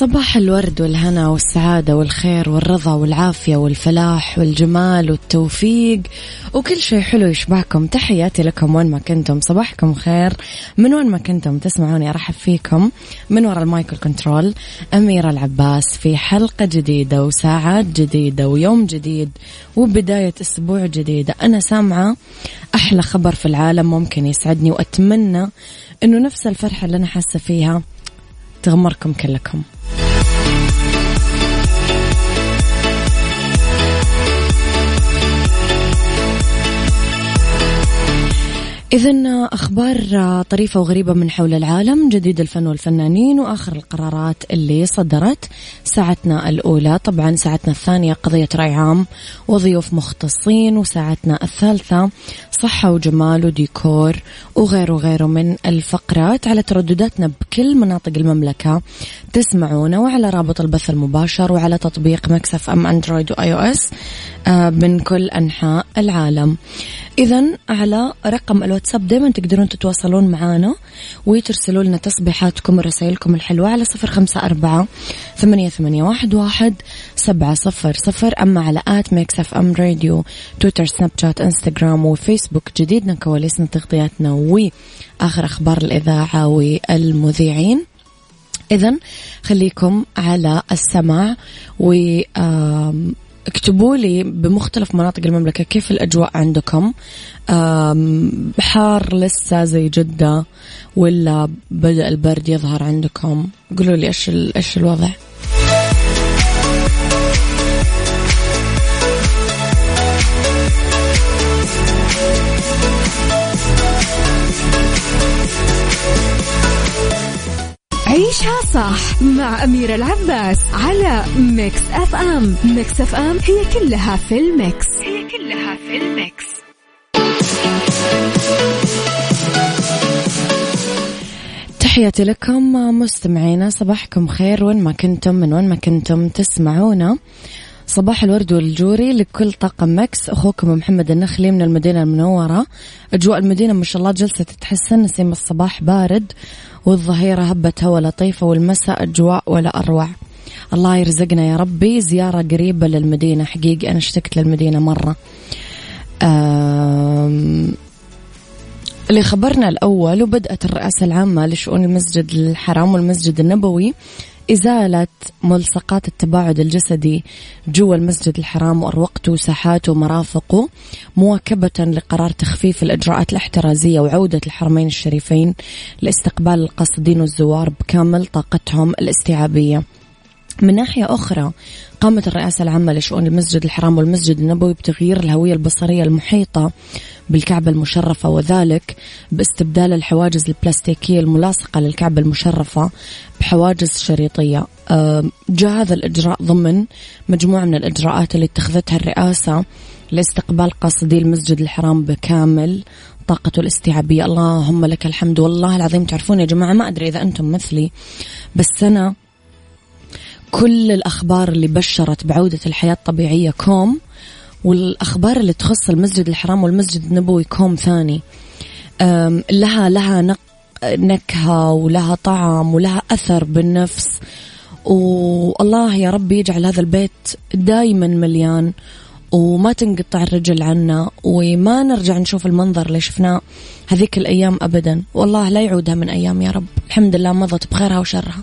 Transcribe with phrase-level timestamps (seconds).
[0.00, 6.00] صباح الورد والهنا والسعادة والخير والرضا والعافية والفلاح والجمال والتوفيق.
[6.54, 7.86] وكل شيء حلو يشبعكم.
[7.86, 9.40] تحياتي لكم وين ما كنتم.
[9.40, 10.32] صباحكم خير.
[10.78, 12.90] من وين ما كنتم تسمعوني أرحب فيكم.
[13.30, 14.54] من وراء المايكل كنترول
[14.94, 19.30] أميرة العباس في حلقة جديدة وساعات جديدة ويوم جديد
[19.76, 22.16] وبداية أسبوع جديدة أنا سامعة
[22.74, 25.48] أحلى خبر في العالم ممكن يسعدني وأتمنى
[26.02, 27.82] أنه نفس الفرحة اللي أنا حاسة فيها
[28.62, 29.62] تغمركم كلكم.
[38.92, 39.12] إذا
[39.52, 39.96] أخبار
[40.42, 45.48] طريفة وغريبة من حول العالم جديد الفن والفنانين وآخر القرارات اللي صدرت
[45.84, 46.98] ساعتنا الأولى.
[47.04, 49.06] طبعا ساعتنا الثانية قضية رأي عام
[49.48, 52.10] وضيوف مختصين وساعتنا الثالثة
[52.50, 54.16] صحة وجمال وديكور
[54.54, 56.48] وغيره وغيره من الفقرات.
[56.48, 58.82] على تردداتنا بكل مناطق المملكة
[59.32, 63.90] تسمعونا وعلى رابط البث المباشر وعلى تطبيق Mix FM Android و iOS
[64.46, 66.56] آه، من كل أنحاء العالم.
[67.20, 70.74] إذا على رقم الواتساب دائما تقدرون تتواصلون معنا
[71.26, 74.86] وترسلوا لنا تصبيحاتكم ورسائلكم الحلوة على صفر خمسة أربعة
[75.36, 76.74] ثمانية, ثمانية واحد, واحد
[77.16, 80.24] سبعة صفر صفر أما على at Mix FM Radio
[80.60, 82.70] تويتر سناب شات إنستغرام وفيسبوك.
[82.76, 87.84] جديدنا كواليسنا تغطياتنا وآخر أخبار الإذاعة والمذيعين.
[88.72, 88.96] إذا
[89.42, 91.36] خليكم على السماع
[91.80, 91.92] و
[93.46, 96.92] اكتبوا لي بمختلف مناطق المملكة كيف الأجواء عندكم.
[98.60, 100.44] حار لسه زي جدة
[100.96, 103.48] ولا بدأ البرد يظهر عندكم؟
[103.78, 105.08] قولوا لي إيش إيش الوضع؟
[118.10, 122.56] عيشها صح مع أميرة العباس على Mix FM.
[122.64, 124.86] Mix FM هي كلها في ال mix.
[125.00, 126.44] هي كلها في ال mix.
[131.80, 137.18] تحياتي لكم مستمعينا صباحكم خير وين ما كنتم من وين ما كنتم تسمعونا.
[137.90, 140.30] صباح الورد والجوري لكل طاقم Mix.
[140.30, 142.66] اخوكم محمد النخلي من المدينة المنورة.
[143.14, 145.02] أجواء المدينة ما شاء الله جلسة تتحسن.
[145.02, 146.32] نسيم الصباح بارد
[146.86, 150.08] والظهيرة هبة هوا لطيفة والمساء أجواء ولا أروع.
[150.72, 152.00] الله يرزقنا يا ربي.
[152.00, 153.44] زيارة قريبة للمدينة.
[153.44, 155.16] حقيقي أنا اشتقت للمدينة مرة.
[159.10, 163.94] اللي خبرنا الأول وبدأت الرئاسة العامة لشؤون المسجد الحرام والمسجد النبوي.
[164.52, 165.06] إزالة
[165.42, 167.24] ملصقات التباعد الجسدي
[167.68, 170.68] جوا المسجد الحرام وأروقته وساحاته ومرافقه
[171.16, 175.54] مواكبة لقرار تخفيف الإجراءات الاحترازية وعودة الحرمين الشريفين
[176.02, 179.82] لاستقبال القاصدين والزوار بكامل طاقتهم الاستيعابية.
[180.62, 181.52] من ناحية أخرى
[182.00, 186.72] قامت الرئاسة العامة لشؤون المسجد الحرام والمسجد النبوي بتغيير الهوية البصرية المحيطة
[187.30, 188.96] بالكعبة المشرفة وذلك
[189.32, 192.90] باستبدال الحواجز البلاستيكية الملاصقة للكعبة المشرفة
[193.40, 194.66] بحواجز شريطية.
[195.48, 196.84] جاء هذا الإجراء ضمن
[197.28, 199.64] مجموعة من الإجراءات اللي اتخذتها الرئاسة
[200.12, 202.82] لاستقبال قاصدي المسجد الحرام بكامل
[203.26, 204.24] طاقته الاستيعابية.
[204.24, 207.90] اللهم لك الحمد والله العظيم تعرفون يا جماعة ما أدري إذا أنتم مثلي
[208.56, 209.14] بس أنا
[210.50, 214.00] كل الأخبار اللي بشرت بعودة الحياة الطبيعية كوم
[214.64, 218.20] والأخبار اللي تخص المسجد الحرام والمسجد النبوي كوم ثاني.
[219.50, 220.36] لها لها
[220.84, 224.20] نكهة ولها طعم ولها أثر بالنفس.
[224.84, 227.10] والله يا رب يجعل هذا البيت
[227.54, 228.72] دايما مليان
[229.32, 233.40] وما تنقطع الرجل عنا وما نرجع نشوف المنظر اللي شفناه
[233.88, 235.02] هذيك الأيام أبدا.
[235.14, 236.66] والله لا يعودها من أيام يا رب.
[236.86, 238.42] الحمد لله مضت بخيرها وشرها.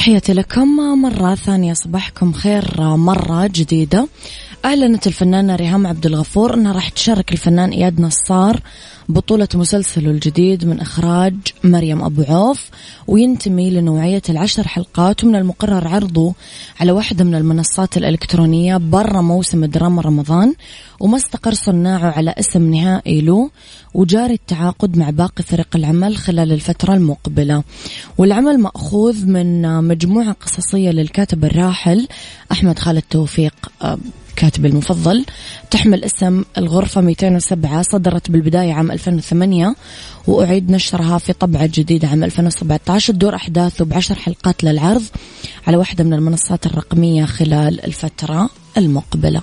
[0.00, 0.76] تحياتي لكم.
[1.02, 4.08] مرة ثانية صباحكم خير مرة جديدة.
[4.64, 8.60] أعلنت الفنانة ريهام عبد الغفور أنها راح تشارك الفنان إياد نصار
[9.08, 11.34] بطولة مسلسله الجديد من إخراج
[11.64, 12.70] مريم أبو عوف
[13.06, 16.34] وينتمي لنوعية العشر حلقات ومن المقرر عرضه
[16.80, 20.54] على واحدة من المنصات الإلكترونية برا موسم دراما رمضان
[21.00, 23.50] وما استقر صناعه على اسم نهائي له
[23.94, 27.62] وجاري التعاقد مع باقي فريق العمل خلال الفترة المقبلة.
[28.18, 32.08] والعمل مأخوذ من مجموعة قصصية للكاتب الراحل
[32.52, 33.54] أحمد خالد توفيق.
[34.36, 35.24] كاتبي المفضل
[35.70, 39.74] تحمل اسم الغرفة 207 صدرت بالبداية عام 2008
[40.26, 45.02] وأعيد نشرها في طبعة جديدة عام 2017 تدور أحداثه بعشر حلقات للعرض
[45.66, 49.42] على واحدة من المنصات الرقمية خلال الفترة المقبلة.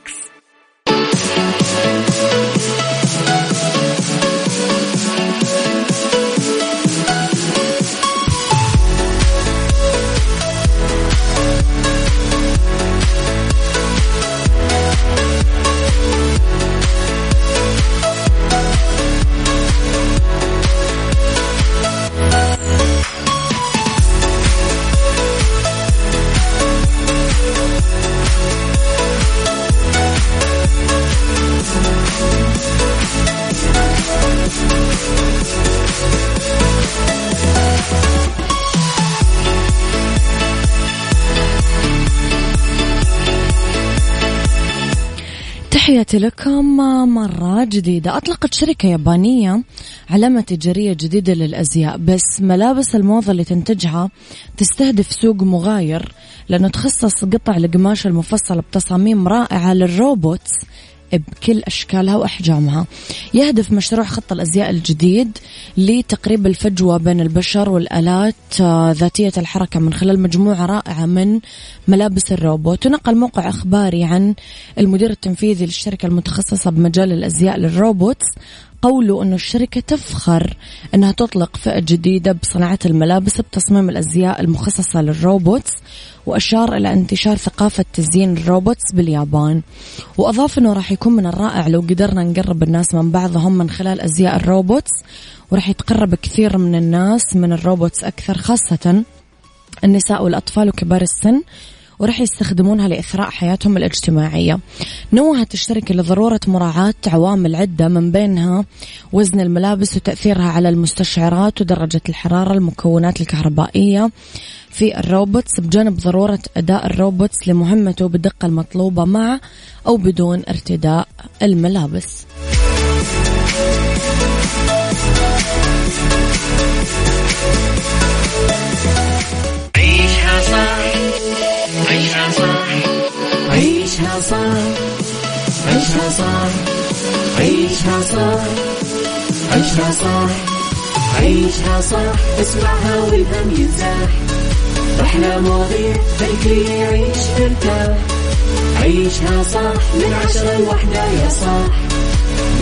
[46.01, 46.77] تحياتي لكم
[47.13, 48.17] مرة جديدة.
[48.17, 49.63] أطلقت شركة يابانية
[50.09, 54.09] علامة تجارية جديدة للأزياء بس ملابس الموضة اللي تنتجها
[54.57, 56.11] تستهدف سوق مغاير
[56.49, 60.51] لأنه تخصص قطع القماش المفصلة بتصاميم رائعة للروبوتس
[61.17, 62.85] بكل أشكالها وأحجامها.
[63.33, 65.37] يهدف مشروع خط الأزياء الجديد
[65.77, 71.39] لتقريب الفجوة بين البشر والآلات آه، ذاتية الحركة من خلال مجموعة رائعة من
[71.87, 72.85] ملابس الروبوت.
[72.85, 74.35] ونقل موقع إخباري عن
[74.79, 78.25] المدير التنفيذي للشركة المتخصصة بمجال الأزياء لل robots
[78.81, 80.57] قوله أنه الشركة تفخر
[80.93, 85.71] أنها تطلق فئة جديدة بصناعة الملابس بتصميم الأزياء المخصصة لل robots
[86.25, 89.61] وأشار إلى انتشار ثقافة تزيين ال robots باليابان.
[90.17, 94.35] وأضاف أنه راح يكون من الرائع لو قدرنا نقرب الناس من بعضهم من خلال أزياء
[94.35, 94.91] ال robots
[95.51, 99.03] وراح يتقرب كثير من الناس من ال robots أكثر خاصة
[99.83, 101.41] النساء والأطفال وكبار السن.
[102.01, 104.59] وراح يستخدمونها لإثراء حياتهم الاجتماعية
[105.13, 108.65] نوهت الشركة لضرورة مراعاة عوامل عدة من بينها
[109.11, 114.11] وزن الملابس وتأثيرها على المستشعرات ودرجة الحرارة المكونات الكهربائية
[114.69, 119.39] في ال robots بجانب ضرورة أداء ال robots لمهمته بالدقة المطلوبة مع
[119.87, 121.07] أو بدون ارتداء
[121.41, 122.25] الملابس.
[131.91, 132.67] عيشها صح
[133.49, 134.57] عيشها صح
[135.67, 136.49] عيشها صح
[137.39, 138.43] عيشها صح
[139.51, 140.29] عيشها صح
[141.19, 144.09] عيشها صح اسمعها والهم ينزاح
[145.01, 147.97] أحلى مواضيع خلي يعيش مرتاح
[148.81, 151.75] عيشها صح من عشرة لوحدة يا صاح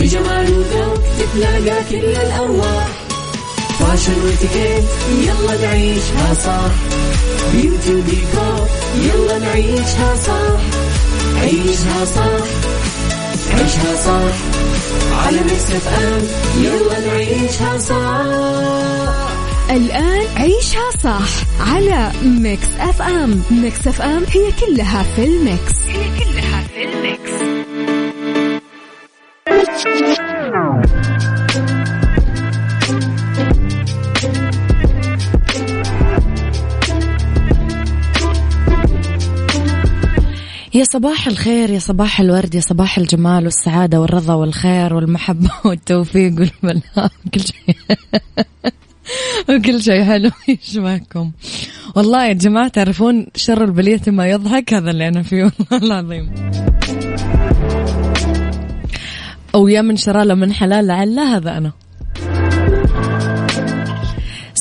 [0.00, 1.96] بجمال وذوق تتلاقى كل
[2.26, 2.88] الأرواح.
[3.90, 4.84] فاشل واتيكيت
[5.18, 6.70] يلا نعيشها صح.
[7.52, 10.60] beauty وديكور يلا نعيشها صح.
[11.40, 12.46] عيشها صح.
[13.52, 14.34] عيشها صح.
[15.26, 16.22] على Mix FM
[16.62, 19.30] يلا نعيشها صح.
[19.70, 21.28] الآن عيشها صح
[21.60, 23.42] على Mix FM.
[23.50, 25.74] Mix FM هي كلها في ال mix.
[25.88, 27.30] هي كلها في ال mix.
[40.80, 47.10] يا صباح الخير يا صباح الورد يا صباح الجمال والسعادة والرضا والخير والمحبة والتوفيق والمنام
[47.34, 47.76] كل شيء.
[49.48, 51.32] وكل شيء حلو يشبهكم.
[51.96, 55.52] والله يا جماعة تعرفون شر البلية ما يضحك؟ هذا اللي أنا فيه.
[55.72, 56.30] والله العظيم.
[59.54, 61.72] أو يا من شرى من حلال لعل هذا أنا.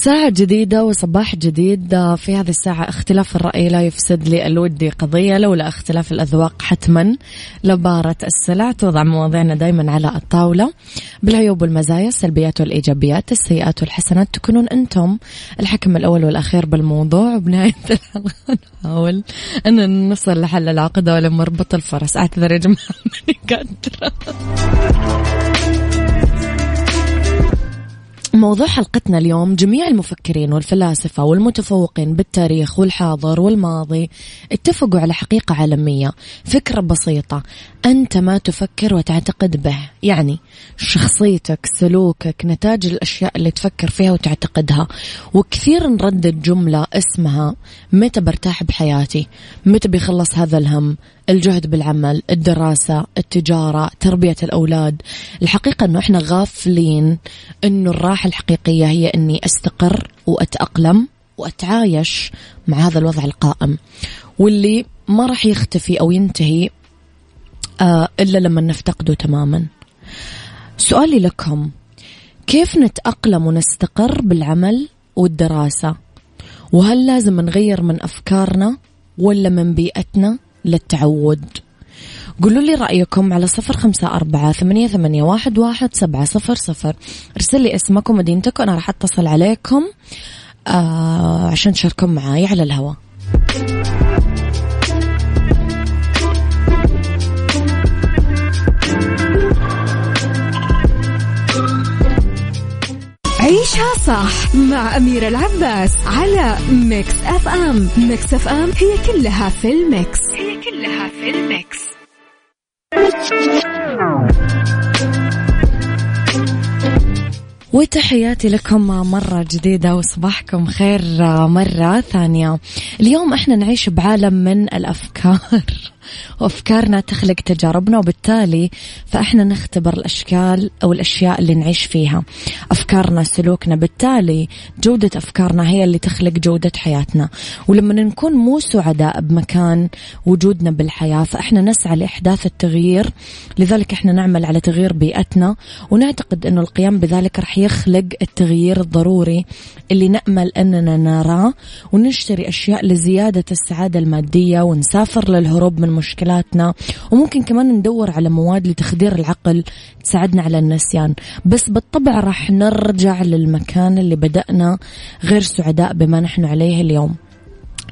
[0.04, 2.16] ساعة جديدة وصباح جديد.
[2.16, 7.18] في هذه الساعة اختلاف الرأي لا يفسد لي الودي قضية لولا اختلاف الأذواق حتما.
[7.64, 10.74] لبارة السلع توضع مواضيعنا دايما على الطاولة.
[11.24, 15.18] بالعيوب والمزايا السلبيات والإيجابيات السيئات والحسنات تكونون أنتم
[15.60, 17.36] الحكم الأول والأخير بالموضوع.
[17.36, 19.24] وبنهاية الحلقة نحاول
[19.68, 22.18] أن نصل لحل العقدة ولا مربط الفرس.
[22.18, 22.78] أعتذر يا جماعة
[23.28, 23.40] ماني
[28.34, 34.10] موضوع حلقتنا اليوم جميع المفكرين والفلاسفة والمتفوقين بالتاريخ والحاضر والماضي
[34.52, 36.12] اتفقوا على حقيقة عالمية
[36.46, 37.44] فكرة بسيطة.
[37.86, 39.78] أنت ما تفكر وتعتقد به.
[40.04, 40.40] يعني
[40.78, 44.88] شخصيتك سلوكك نتاج الأشياء اللي تفكر فيها وتعتقدها.
[45.34, 47.56] وكثير نردد جملة اسمها
[47.94, 49.28] متى برتاح بحياتي؟
[49.66, 50.98] متى بيخلص هذا الهم؟
[51.30, 55.02] الجهد بالعمل الدراسة التجارة تربية الأولاد.
[55.42, 57.18] الحقيقة أنه إحنا غافلين
[57.64, 61.08] أنه الراحة الحقيقية هي أني أستقر وأتأقلم
[61.38, 62.32] وأتعايش
[62.68, 63.78] مع هذا الوضع القائم.
[64.40, 66.70] واللي ما راح يختفي أو ينتهي
[68.20, 69.66] إلا لما نفتقده تماما.
[70.78, 71.70] سؤالي لكم
[72.48, 75.96] كيف نتأقلم ونستقر بالعمل والدراسة؟
[76.72, 78.78] وهل لازم نغير من أفكارنا
[79.18, 81.46] ولا من بيئتنا للتعود؟
[82.42, 86.96] قولوا لي رأيكم على صفر خمسة أربعة ثمانية, ثمانية واحد, واحد سبعة صفر صفر.
[87.36, 89.84] ارسل لي اسمكم ومدينتك وأنا راح أتصل عليكم
[90.68, 92.96] آه عشان تشاركون معاي على الهواء.
[103.70, 107.90] عيشها صح مع أميرة العباس على ميكس أف أم.
[107.98, 110.20] ميكس أف أم هي كلها في الميكس.
[110.36, 111.78] هي كلها في الميكس.
[117.74, 121.02] وتحياتي لكم مرة جديدة وصباحكم خير
[121.48, 122.60] مرة ثانية.
[123.00, 125.40] اليوم إحنا نعيش بعالم من الأفكار.
[126.40, 128.70] وأفكارنا تخلق تجاربنا وبالتالي
[129.06, 132.24] فإحنا نختبر الأشكال أو الأشياء اللي نعيش فيها.
[132.72, 134.48] أفكارنا سلوكنا بالتالي
[134.84, 137.30] جودة أفكارنا هي اللي تخلق جودة حياتنا.
[137.68, 139.90] ولما نكون مو سعداء بمكان
[140.26, 143.10] وجودنا بالحياة فإحنا نسعى لإحداث التغيير.
[143.58, 145.56] لذلك إحنا نعمل على تغيير بيئتنا
[145.92, 149.46] ونعتقد أنه القيام بذلك رح يخلق التغيير الضروري
[149.92, 151.54] اللي نأمل أننا نراه
[151.92, 156.74] ونشتري أشياء لزيادة السعادة المادية ونسافر للهروب من مشكلاتنا.
[157.12, 159.64] وممكن كمان ندور على مواد لتخدير العقل
[160.04, 161.14] تساعدنا على النسيان.
[161.46, 164.78] بس بالطبع راح نرجع للمكان اللي بدأنا
[165.24, 167.16] غير سعداء بما نحن عليه اليوم.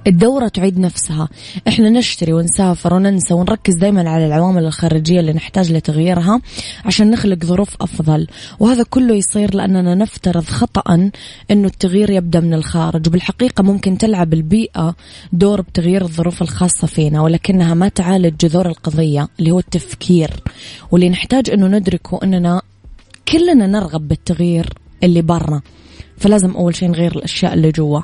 [0.07, 1.29] الدورة تعيد نفسها.
[1.67, 6.41] إحنا نشتري ونسافر وننسى ونركز دايما على العوامل الخارجية اللي نحتاج لتغييرها
[6.85, 8.27] عشان نخلق ظروف أفضل.
[8.59, 11.11] وهذا كله يصير لأننا نفترض خطأ
[11.51, 13.07] أنه التغيير يبدأ من الخارج.
[13.07, 14.95] وبالحقيقة ممكن تلعب البيئة
[15.33, 20.43] دور بتغيير الظروف الخاصة فينا ولكنها ما تعالج جذور القضية اللي هو التفكير.
[20.91, 22.61] واللي نحتاج أنه ندركه أننا
[23.31, 24.73] كلنا نرغب بالتغيير
[25.03, 25.61] اللي برا.
[26.17, 28.01] فلازم أول شيء نغير الأشياء اللي جوا.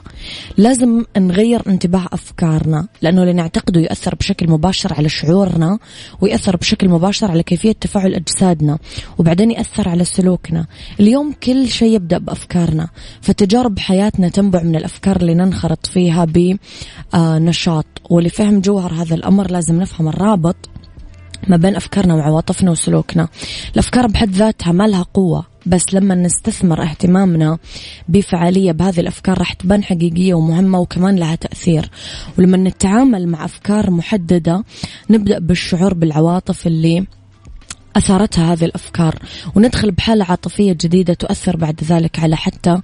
[0.57, 5.79] لازم نغير انتباه أفكارنا لأنه اللي نعتقده يأثر بشكل مباشر على شعورنا
[6.21, 8.77] ويأثر بشكل مباشر على كيفية تفاعل أجسادنا
[9.17, 10.65] وبعدين يأثر على سلوكنا.
[10.99, 12.89] اليوم كل شيء يبدأ بأفكارنا
[13.21, 20.07] فتجارب حياتنا تنبع من الأفكار اللي ننخرط فيها بنشاط ولفهم جوهر هذا الأمر لازم نفهم
[20.07, 20.55] الرابط
[21.47, 23.27] ما بين أفكارنا وعواطفنا وسلوكنا.
[23.73, 25.52] الأفكار بحد ذاتها ما لها قوة.
[25.65, 27.57] بس لما نستثمر اهتمامنا
[28.09, 31.89] بفعالية بهذه الأفكار راح تبان حقيقية ومهمة وكمان لها تأثير.
[32.39, 34.63] ولما نتعامل مع أفكار محددة
[35.09, 37.05] نبدأ بالشعور بالعواطف اللي
[37.95, 39.15] أثارتها هذه الأفكار.
[39.55, 42.81] وندخل بحالة عاطفية جديدة تؤثر بعد ذلك على حتى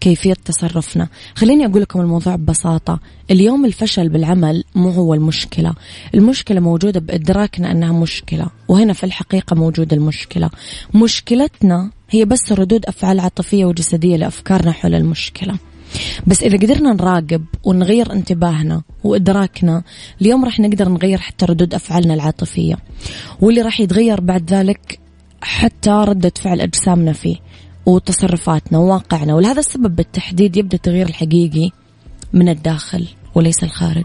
[0.00, 1.08] كيفية تصرفنا.
[1.34, 3.00] خليني أقول لكم الموضوع ببساطة.
[3.30, 5.74] اليوم الفشل بالعمل مو هو المشكلة.
[6.14, 8.46] المشكلة موجودة بإدراكنا أنها مشكلة.
[8.68, 10.50] وهنا في الحقيقة موجودة المشكلة.
[10.94, 15.54] مشكلتنا هي بس ردود أفعال عاطفية وجسدية لأفكارنا حول المشكلة.
[16.26, 19.82] بس إذا قدرنا نراقب ونغير انتباهنا وإدراكنا
[20.20, 22.76] اليوم راح نقدر نغير حتى ردود أفعالنا العاطفية.
[23.40, 24.98] واللي راح يتغير بعد ذلك
[25.40, 27.36] حتى ردة فعل أجسامنا فيه
[27.86, 29.34] وتصرفاتنا وواقعنا.
[29.34, 31.70] ولهذا السبب بالتحديد يبدأ التغيير الحقيقي
[32.32, 34.04] من الداخل وليس الخارج.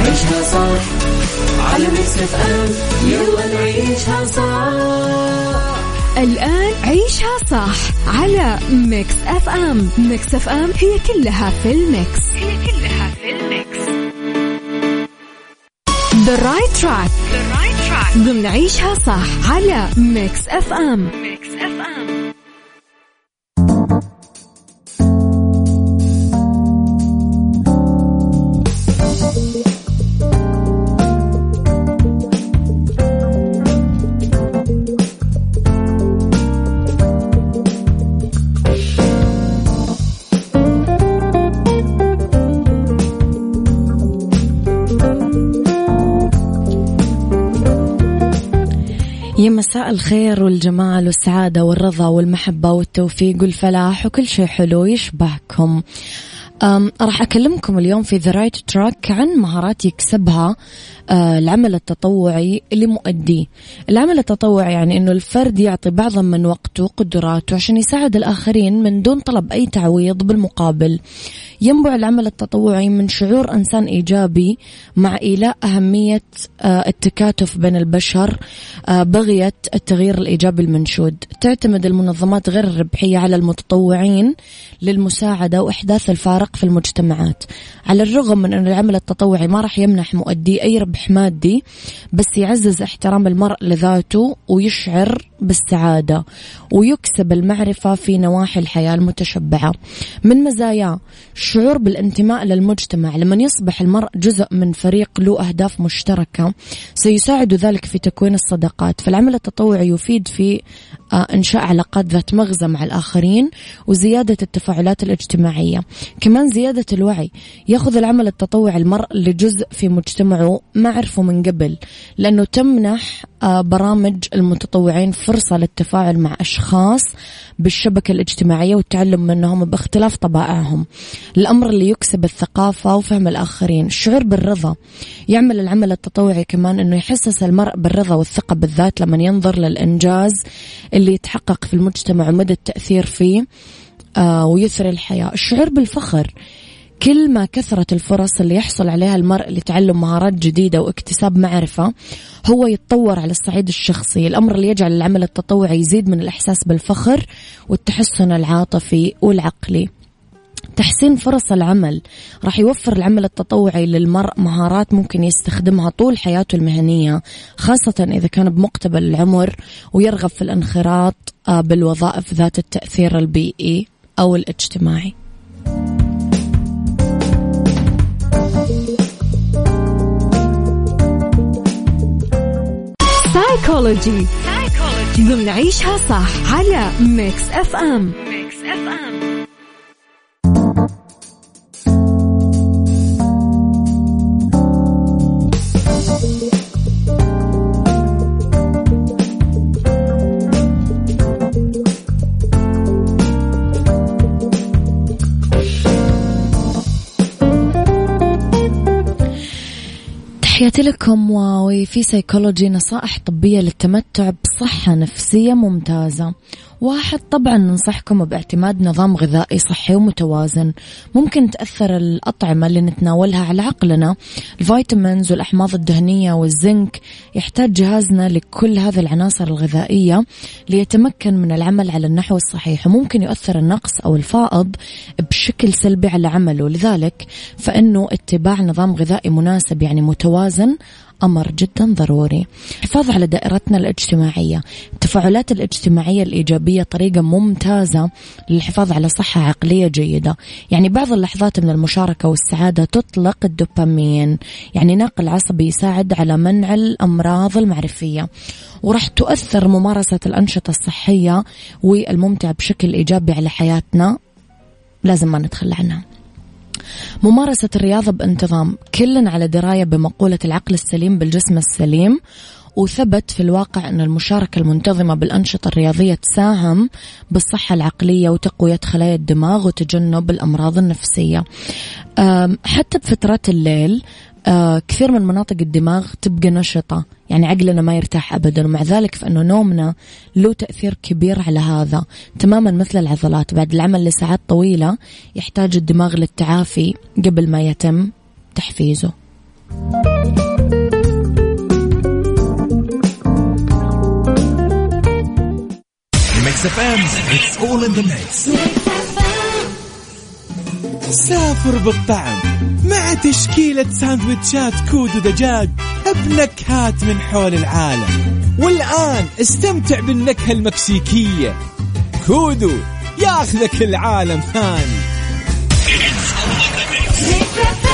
[0.00, 0.82] عيشها صح.
[1.72, 2.70] على ميكس اف ام
[3.10, 5.74] يلا نعيشها صح.
[6.18, 7.76] الآن عيشها صح
[8.20, 12.20] على ميكس اف ام ميكس اف ام هي كلها في الميكس.
[12.34, 13.78] هي كلها في الميكس.
[16.26, 17.10] The right track.
[17.34, 18.16] The right track.
[18.18, 21.48] ضمن عيشها صح على ميكس اف ام ميكس
[49.44, 55.82] يا مساء الخير والجمال والسعادة والرضا والمحبة والتوفيق والفلاح وكل شيء حلو يشبهكم.
[57.00, 60.56] راح أكلمكم اليوم في the right track عن مهارات يكسبها
[61.10, 63.44] آه، العمل التطوعي لمؤديه
[63.88, 69.20] العمل التطوعي يعني أنه الفرد يعطي بعضا من وقته وقدراته عشان يساعد الآخرين من دون
[69.20, 71.00] طلب أي تعويض بالمقابل.
[71.60, 74.58] ينبع العمل التطوعي من شعور إنسان إيجابي
[74.96, 76.22] مع إيلاء أهمية
[76.60, 78.38] آه، التكاتف بين البشر
[78.88, 81.24] آه، بغية التغيير الإيجابي المنشود.
[81.40, 84.34] تعتمد المنظمات غير الربحية على المتطوعين
[84.82, 87.44] للمساعدة وإحداث الفارق في المجتمعات.
[87.86, 91.64] على الرغم من أن العمل التطوعي ما راح يمنح مؤدي أي ربح مادي
[92.12, 96.24] بس يعزز احترام المرء لذاته ويشعر بالسعادة
[96.72, 99.72] ويكسب المعرفة في نواحي الحياة المتشبعة.
[100.24, 101.00] من مزاياه
[101.34, 103.16] الشعور بالانتماء للمجتمع.
[103.16, 106.54] لمن يصبح المرء جزء من فريق له أهداف مشتركة
[106.94, 109.00] سيساعد ذلك في تكوين الصداقات.
[109.00, 110.62] فالعمل التطوعي يفيد في
[111.12, 113.50] آه، إنشاء علاقات ذات مغزى مع الآخرين
[113.86, 115.82] وزيادة التفاعلات الاجتماعية.
[116.34, 117.30] كمان زيادة الوعي
[117.68, 121.76] يأخذ العمل التطوعي المرء لجزء في مجتمعه ما عرفه من قبل
[122.18, 127.02] لأنه تمنح آه، برامج المتطوعين فرصة للتفاعل مع أشخاص
[127.58, 130.86] بالشبكة الاجتماعية والتعلم منهم باختلاف طبائعهم.
[131.36, 134.74] الأمر اللي يكسب الثقافة وفهم الآخرين الشعور بالرضا.
[135.28, 140.32] يعمل العمل التطوعي كمان أنه يحسس المرء بالرضا والثقة بالذات لما ينظر للإنجاز
[140.94, 143.46] اللي يتحقق في المجتمع ومدى التأثير فيه.
[144.22, 145.32] ويثري الحياة.
[145.32, 146.34] الشعور بالفخر
[147.02, 151.92] كل ما كثرت الفرص اللي يحصل عليها المرء لتعلم مهارات جديدة واكتساب معرفة
[152.50, 154.26] هو يتطور على الصعيد الشخصي.
[154.26, 157.26] الأمر اللي يجعل العمل التطوعي يزيد من الإحساس بالفخر
[157.68, 159.88] والتحسن العاطفي والعقلي.
[160.76, 162.02] تحسين فرص العمل
[162.44, 167.22] راح يوفر العمل التطوعي للمرء مهارات ممكن يستخدمها طول حياته المهنية
[167.56, 169.56] خاصة إذا كان بمقتبل العمر
[169.92, 173.93] ويرغب في الانخراط آه، بالوظائف ذات التأثير البيئي.
[174.18, 175.14] أو الاجتماعي.
[183.34, 184.26] سايكولوجي
[185.18, 189.13] ضمن عيشها صح على ميكس اف ام ميكس اف ام
[210.54, 216.34] تحياتي لكم وفي سيكولوجي نصائح طبية للتمتع بصحة نفسية ممتازة.
[216.80, 220.72] واحد طبعا ننصحكم باعتماد نظام غذائي صحي ومتوازن.
[221.14, 224.16] ممكن تأثر الأطعمة اللي نتناولها على عقلنا.
[224.60, 227.00] ال vitamins والأحماض الدهنية والزنك
[227.34, 230.24] يحتاج جهازنا لكل هذه العناصر الغذائية
[230.68, 234.76] ليتمكن من العمل على النحو الصحيح وممكن يؤثر النقص أو الفائض
[235.30, 236.68] بشكل سلبي على عمله.
[236.68, 237.26] لذلك
[237.58, 240.43] فإنه اتباع نظام غذائي مناسب يعني متوازن
[241.22, 242.46] أمر جدا ضروري.
[242.82, 244.62] الحفاظ على دائرتنا الاجتماعية.
[244.92, 248.10] التفاعلات الاجتماعية الإيجابية طريقة ممتازة
[248.50, 250.36] للحفاظ على صحة عقلية جيدة.
[250.70, 254.38] يعني بعض اللحظات من المشاركة والسعادة تطلق الدوبامين.
[254.74, 258.28] يعني ناقل عصبي يساعد على منع الأمراض المعرفية.
[258.82, 261.44] وراح تؤثر ممارسة الأنشطة الصحية
[261.82, 264.18] والممتعة بشكل إيجابي على حياتنا.
[265.04, 266.13] لازم ما نتخلى عنها.
[267.22, 272.20] ممارسة الرياضة بانتظام كل على دراية بمقولة العقل السليم بالجسم السليم
[272.76, 276.90] وثبت في الواقع أن المشاركة المنتظمة بالأنشطة الرياضية تساهم
[277.30, 281.44] بالصحة العقلية وتقوية خلايا الدماغ وتجنب الأمراض النفسية.
[282.64, 284.02] حتى بفترات الليل
[284.88, 289.94] كثير من مناطق الدماغ تبقى نشطة يعني عقلنا ما يرتاح أبدا ومع ذلك فإنه نومنا
[290.36, 292.04] له تأثير كبير على هذا
[292.38, 294.98] تماما مثل العضلات بعد العمل لساعات طويلة
[295.36, 298.10] يحتاج الدماغ للتعافي قبل ما يتم
[298.54, 299.12] تحفيزه
[307.36, 308.83] it's all in the mix.
[311.14, 312.38] سافر بالطعم
[312.84, 315.70] مع تشكيلة ساندويتشات كودو دجاج
[316.26, 318.42] بنكهات من حول العالم.
[318.58, 321.56] والآن استمتع بالنكهة المكسيكية.
[322.26, 322.72] كودو
[323.18, 325.00] ياخذك العالم ثاني.